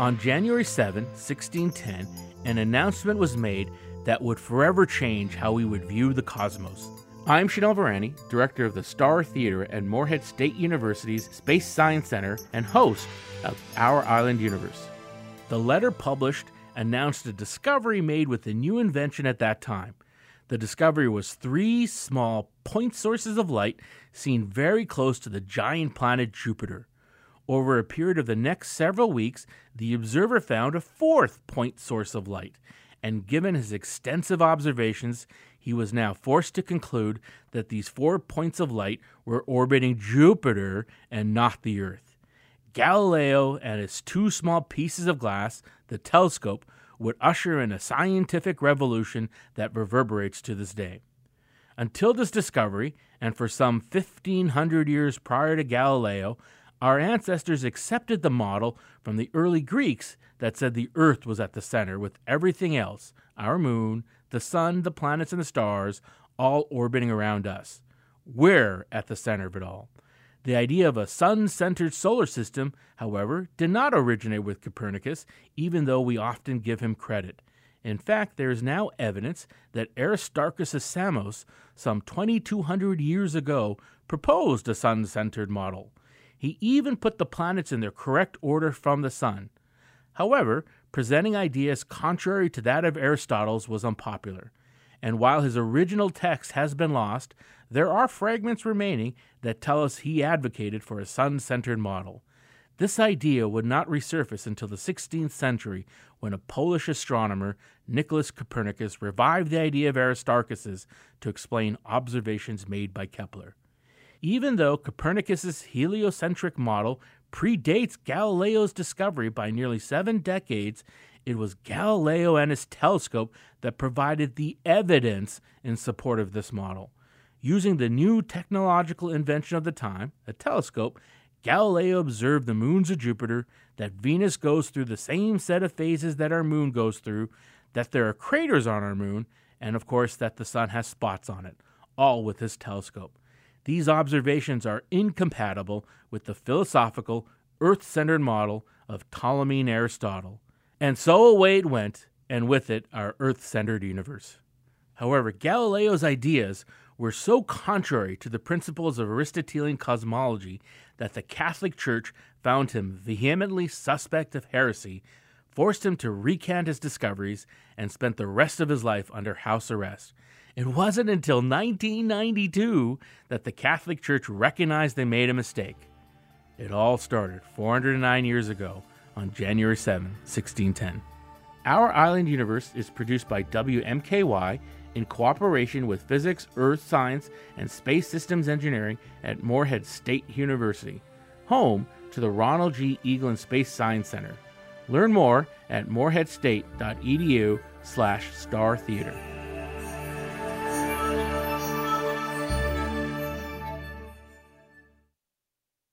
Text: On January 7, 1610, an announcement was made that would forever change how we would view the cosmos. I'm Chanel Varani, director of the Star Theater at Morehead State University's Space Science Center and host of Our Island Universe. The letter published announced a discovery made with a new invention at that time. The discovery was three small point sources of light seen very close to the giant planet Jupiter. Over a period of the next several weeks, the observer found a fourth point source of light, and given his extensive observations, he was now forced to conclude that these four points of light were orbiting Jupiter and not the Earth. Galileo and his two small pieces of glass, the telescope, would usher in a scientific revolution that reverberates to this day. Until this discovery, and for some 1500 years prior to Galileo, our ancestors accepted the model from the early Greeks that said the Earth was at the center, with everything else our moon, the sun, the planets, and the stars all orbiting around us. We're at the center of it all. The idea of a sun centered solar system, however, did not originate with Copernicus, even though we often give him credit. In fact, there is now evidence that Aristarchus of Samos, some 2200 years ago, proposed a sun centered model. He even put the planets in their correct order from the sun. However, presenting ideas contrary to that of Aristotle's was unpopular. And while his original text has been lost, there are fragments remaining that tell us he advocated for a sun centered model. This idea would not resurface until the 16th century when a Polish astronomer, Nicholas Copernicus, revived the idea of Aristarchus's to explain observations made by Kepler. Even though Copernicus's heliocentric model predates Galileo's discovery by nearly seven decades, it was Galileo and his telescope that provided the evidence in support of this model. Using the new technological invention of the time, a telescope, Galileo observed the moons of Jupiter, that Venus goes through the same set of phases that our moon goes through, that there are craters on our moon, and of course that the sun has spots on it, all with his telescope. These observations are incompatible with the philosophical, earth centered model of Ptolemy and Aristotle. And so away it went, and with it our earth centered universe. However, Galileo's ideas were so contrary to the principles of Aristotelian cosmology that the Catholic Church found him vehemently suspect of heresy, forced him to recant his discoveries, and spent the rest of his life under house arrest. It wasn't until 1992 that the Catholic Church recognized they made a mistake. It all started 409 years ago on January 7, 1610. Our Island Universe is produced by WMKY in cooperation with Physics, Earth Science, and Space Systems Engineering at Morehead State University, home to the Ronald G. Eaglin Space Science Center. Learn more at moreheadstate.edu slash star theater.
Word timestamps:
On 0.00 0.18
January 0.18 0.64
7, 0.64 1.04
1610, 1.04 2.08
an 2.46 2.58
announcement 2.58 3.18
was 3.18 3.36
made 3.36 3.70
that 4.04 4.20
would 4.20 4.40
forever 4.40 4.86
change 4.86 5.34
how 5.34 5.52
we 5.52 5.64
would 5.64 5.84
view 5.84 6.12
the 6.12 6.22
cosmos. 6.22 6.88
I'm 7.26 7.48
Chanel 7.48 7.74
Varani, 7.74 8.14
director 8.30 8.64
of 8.64 8.74
the 8.74 8.82
Star 8.82 9.22
Theater 9.22 9.70
at 9.70 9.84
Morehead 9.84 10.24
State 10.24 10.54
University's 10.56 11.30
Space 11.30 11.66
Science 11.66 12.08
Center 12.08 12.38
and 12.54 12.64
host 12.64 13.06
of 13.44 13.60
Our 13.76 14.02
Island 14.04 14.40
Universe. 14.40 14.88
The 15.48 15.58
letter 15.58 15.90
published 15.90 16.46
announced 16.76 17.26
a 17.26 17.32
discovery 17.32 18.00
made 18.00 18.26
with 18.26 18.46
a 18.46 18.54
new 18.54 18.78
invention 18.78 19.26
at 19.26 19.38
that 19.40 19.60
time. 19.60 19.94
The 20.50 20.58
discovery 20.58 21.08
was 21.08 21.34
three 21.34 21.86
small 21.86 22.50
point 22.64 22.96
sources 22.96 23.38
of 23.38 23.50
light 23.50 23.78
seen 24.12 24.44
very 24.44 24.84
close 24.84 25.20
to 25.20 25.28
the 25.28 25.40
giant 25.40 25.94
planet 25.94 26.32
Jupiter. 26.32 26.88
Over 27.46 27.78
a 27.78 27.84
period 27.84 28.18
of 28.18 28.26
the 28.26 28.34
next 28.34 28.72
several 28.72 29.12
weeks, 29.12 29.46
the 29.72 29.94
observer 29.94 30.40
found 30.40 30.74
a 30.74 30.80
fourth 30.80 31.38
point 31.46 31.78
source 31.78 32.16
of 32.16 32.26
light, 32.26 32.56
and 33.00 33.28
given 33.28 33.54
his 33.54 33.72
extensive 33.72 34.42
observations, 34.42 35.28
he 35.56 35.72
was 35.72 35.92
now 35.92 36.14
forced 36.14 36.56
to 36.56 36.62
conclude 36.64 37.20
that 37.52 37.68
these 37.68 37.88
four 37.88 38.18
points 38.18 38.58
of 38.58 38.72
light 38.72 38.98
were 39.24 39.42
orbiting 39.42 40.00
Jupiter 40.00 40.84
and 41.12 41.32
not 41.32 41.62
the 41.62 41.80
Earth. 41.80 42.16
Galileo 42.72 43.56
and 43.58 43.80
his 43.80 44.00
two 44.00 44.32
small 44.32 44.62
pieces 44.62 45.06
of 45.06 45.20
glass, 45.20 45.62
the 45.86 45.98
telescope, 45.98 46.66
would 47.00 47.16
usher 47.20 47.60
in 47.60 47.72
a 47.72 47.80
scientific 47.80 48.62
revolution 48.62 49.28
that 49.54 49.74
reverberates 49.74 50.40
to 50.42 50.54
this 50.54 50.74
day. 50.74 51.00
Until 51.76 52.12
this 52.12 52.30
discovery, 52.30 52.94
and 53.20 53.34
for 53.34 53.48
some 53.48 53.82
1500 53.90 54.88
years 54.88 55.18
prior 55.18 55.56
to 55.56 55.64
Galileo, 55.64 56.36
our 56.82 56.98
ancestors 56.98 57.64
accepted 57.64 58.22
the 58.22 58.30
model 58.30 58.78
from 59.02 59.16
the 59.16 59.30
early 59.34 59.62
Greeks 59.62 60.16
that 60.38 60.56
said 60.56 60.74
the 60.74 60.90
Earth 60.94 61.26
was 61.26 61.40
at 61.40 61.54
the 61.54 61.62
center, 61.62 61.98
with 61.98 62.18
everything 62.26 62.76
else 62.76 63.12
our 63.36 63.58
moon, 63.58 64.04
the 64.28 64.40
sun, 64.40 64.82
the 64.82 64.90
planets, 64.90 65.32
and 65.32 65.40
the 65.40 65.44
stars 65.44 66.02
all 66.38 66.66
orbiting 66.70 67.10
around 67.10 67.46
us. 67.46 67.80
We're 68.26 68.86
at 68.92 69.06
the 69.06 69.16
center 69.16 69.46
of 69.46 69.56
it 69.56 69.62
all. 69.62 69.88
The 70.44 70.56
idea 70.56 70.88
of 70.88 70.96
a 70.96 71.06
sun 71.06 71.48
centered 71.48 71.92
solar 71.92 72.26
system, 72.26 72.72
however, 72.96 73.48
did 73.56 73.70
not 73.70 73.92
originate 73.94 74.42
with 74.42 74.62
Copernicus, 74.62 75.26
even 75.56 75.84
though 75.84 76.00
we 76.00 76.16
often 76.16 76.60
give 76.60 76.80
him 76.80 76.94
credit. 76.94 77.42
In 77.84 77.98
fact, 77.98 78.36
there 78.36 78.50
is 78.50 78.62
now 78.62 78.90
evidence 78.98 79.46
that 79.72 79.94
Aristarchus 79.98 80.74
of 80.74 80.82
Samos, 80.82 81.44
some 81.74 82.00
2200 82.02 83.00
years 83.00 83.34
ago, 83.34 83.78
proposed 84.08 84.68
a 84.68 84.74
sun 84.74 85.04
centered 85.06 85.50
model. 85.50 85.92
He 86.36 86.56
even 86.60 86.96
put 86.96 87.18
the 87.18 87.26
planets 87.26 87.70
in 87.70 87.80
their 87.80 87.90
correct 87.90 88.36
order 88.40 88.72
from 88.72 89.02
the 89.02 89.10
sun. 89.10 89.50
However, 90.14 90.64
presenting 90.90 91.36
ideas 91.36 91.84
contrary 91.84 92.50
to 92.50 92.62
that 92.62 92.84
of 92.84 92.96
Aristotle's 92.96 93.68
was 93.68 93.84
unpopular. 93.84 94.52
And 95.02 95.18
while 95.18 95.42
his 95.42 95.56
original 95.56 96.10
text 96.10 96.52
has 96.52 96.74
been 96.74 96.92
lost, 96.92 97.34
there 97.70 97.90
are 97.90 98.08
fragments 98.08 98.64
remaining 98.64 99.14
that 99.42 99.60
tell 99.60 99.82
us 99.82 99.98
he 99.98 100.22
advocated 100.22 100.82
for 100.82 100.98
a 100.98 101.06
sun 101.06 101.38
centered 101.38 101.78
model. 101.78 102.22
This 102.78 102.98
idea 102.98 103.46
would 103.46 103.66
not 103.66 103.88
resurface 103.88 104.46
until 104.46 104.66
the 104.66 104.76
16th 104.76 105.32
century 105.32 105.86
when 106.20 106.32
a 106.32 106.38
Polish 106.38 106.88
astronomer, 106.88 107.56
Nicholas 107.86 108.30
Copernicus, 108.30 109.02
revived 109.02 109.50
the 109.50 109.60
idea 109.60 109.90
of 109.90 109.96
Aristarchus's 109.96 110.86
to 111.20 111.28
explain 111.28 111.76
observations 111.84 112.68
made 112.68 112.94
by 112.94 113.06
Kepler. 113.06 113.54
Even 114.22 114.56
though 114.56 114.76
Copernicus's 114.76 115.62
heliocentric 115.62 116.58
model 116.58 117.00
predates 117.32 117.96
Galileo's 118.02 118.72
discovery 118.72 119.28
by 119.28 119.50
nearly 119.50 119.78
seven 119.78 120.18
decades, 120.18 120.82
it 121.26 121.36
was 121.36 121.54
Galileo 121.54 122.36
and 122.36 122.50
his 122.50 122.66
telescope 122.66 123.34
that 123.60 123.78
provided 123.78 124.36
the 124.36 124.56
evidence 124.64 125.40
in 125.62 125.76
support 125.76 126.18
of 126.18 126.32
this 126.32 126.52
model. 126.52 126.90
Using 127.40 127.76
the 127.76 127.88
new 127.88 128.22
technological 128.22 129.10
invention 129.10 129.56
of 129.56 129.64
the 129.64 129.72
time, 129.72 130.12
a 130.26 130.32
telescope, 130.32 131.00
Galileo 131.42 131.98
observed 131.98 132.46
the 132.46 132.54
moons 132.54 132.90
of 132.90 132.98
Jupiter, 132.98 133.46
that 133.76 133.92
Venus 133.92 134.36
goes 134.36 134.68
through 134.68 134.84
the 134.84 134.96
same 134.96 135.38
set 135.38 135.62
of 135.62 135.72
phases 135.72 136.16
that 136.16 136.32
our 136.32 136.44
moon 136.44 136.70
goes 136.70 136.98
through, 136.98 137.30
that 137.72 137.92
there 137.92 138.08
are 138.08 138.12
craters 138.12 138.66
on 138.66 138.82
our 138.82 138.94
moon, 138.94 139.26
and 139.60 139.74
of 139.74 139.86
course 139.86 140.16
that 140.16 140.36
the 140.36 140.44
sun 140.44 140.68
has 140.70 140.86
spots 140.86 141.30
on 141.30 141.46
it, 141.46 141.56
all 141.96 142.22
with 142.24 142.40
his 142.40 142.56
telescope. 142.56 143.18
These 143.64 143.88
observations 143.88 144.66
are 144.66 144.84
incompatible 144.90 145.86
with 146.10 146.24
the 146.24 146.34
philosophical, 146.34 147.26
earth 147.60 147.82
centered 147.82 148.20
model 148.20 148.66
of 148.88 149.10
Ptolemy 149.10 149.60
and 149.60 149.70
Aristotle. 149.70 150.40
And 150.80 150.96
so 150.96 151.26
away 151.26 151.58
it 151.58 151.66
went, 151.66 152.06
and 152.28 152.48
with 152.48 152.70
it 152.70 152.86
our 152.92 153.14
earth 153.20 153.44
centered 153.44 153.82
universe. 153.82 154.38
However, 154.94 155.30
Galileo's 155.30 156.02
ideas 156.02 156.64
were 156.96 157.12
so 157.12 157.42
contrary 157.42 158.16
to 158.16 158.28
the 158.28 158.38
principles 158.38 158.98
of 158.98 159.08
Aristotelian 159.08 159.76
cosmology 159.76 160.60
that 160.96 161.14
the 161.14 161.22
Catholic 161.22 161.76
Church 161.76 162.12
found 162.42 162.70
him 162.70 162.98
vehemently 163.02 163.68
suspect 163.68 164.34
of 164.34 164.46
heresy, 164.46 165.02
forced 165.50 165.84
him 165.84 165.96
to 165.96 166.10
recant 166.10 166.66
his 166.66 166.78
discoveries, 166.78 167.46
and 167.76 167.90
spent 167.90 168.16
the 168.16 168.26
rest 168.26 168.60
of 168.60 168.68
his 168.68 168.84
life 168.84 169.10
under 169.12 169.34
house 169.34 169.70
arrest. 169.70 170.14
It 170.56 170.66
wasn't 170.66 171.10
until 171.10 171.36
1992 171.36 172.98
that 173.28 173.44
the 173.44 173.52
Catholic 173.52 174.02
Church 174.02 174.28
recognized 174.28 174.96
they 174.96 175.04
made 175.04 175.30
a 175.30 175.34
mistake. 175.34 175.76
It 176.58 176.72
all 176.72 176.98
started 176.98 177.40
409 177.54 178.24
years 178.24 178.48
ago 178.48 178.82
on 179.20 179.32
January 179.32 179.76
7, 179.76 180.06
1610. 180.24 181.02
Our 181.66 181.92
Island 181.92 182.28
Universe 182.28 182.70
is 182.74 182.88
produced 182.88 183.28
by 183.28 183.42
WMKY 183.42 184.58
in 184.94 185.04
cooperation 185.04 185.86
with 185.86 186.02
Physics, 186.02 186.48
Earth 186.56 186.82
Science, 186.86 187.30
and 187.58 187.70
Space 187.70 188.08
Systems 188.08 188.48
Engineering 188.48 188.98
at 189.22 189.42
Morehead 189.42 189.84
State 189.84 190.24
University, 190.30 191.02
home 191.46 191.86
to 192.12 192.20
the 192.20 192.30
Ronald 192.30 192.74
G. 192.74 192.98
Eaglin 193.04 193.36
Space 193.36 193.70
Science 193.70 194.08
Center. 194.08 194.34
Learn 194.88 195.12
more 195.12 195.46
at 195.68 195.88
moreheadstate.edu 195.88 197.60
slash 197.82 198.34
star 198.34 198.76
theater. 198.76 199.39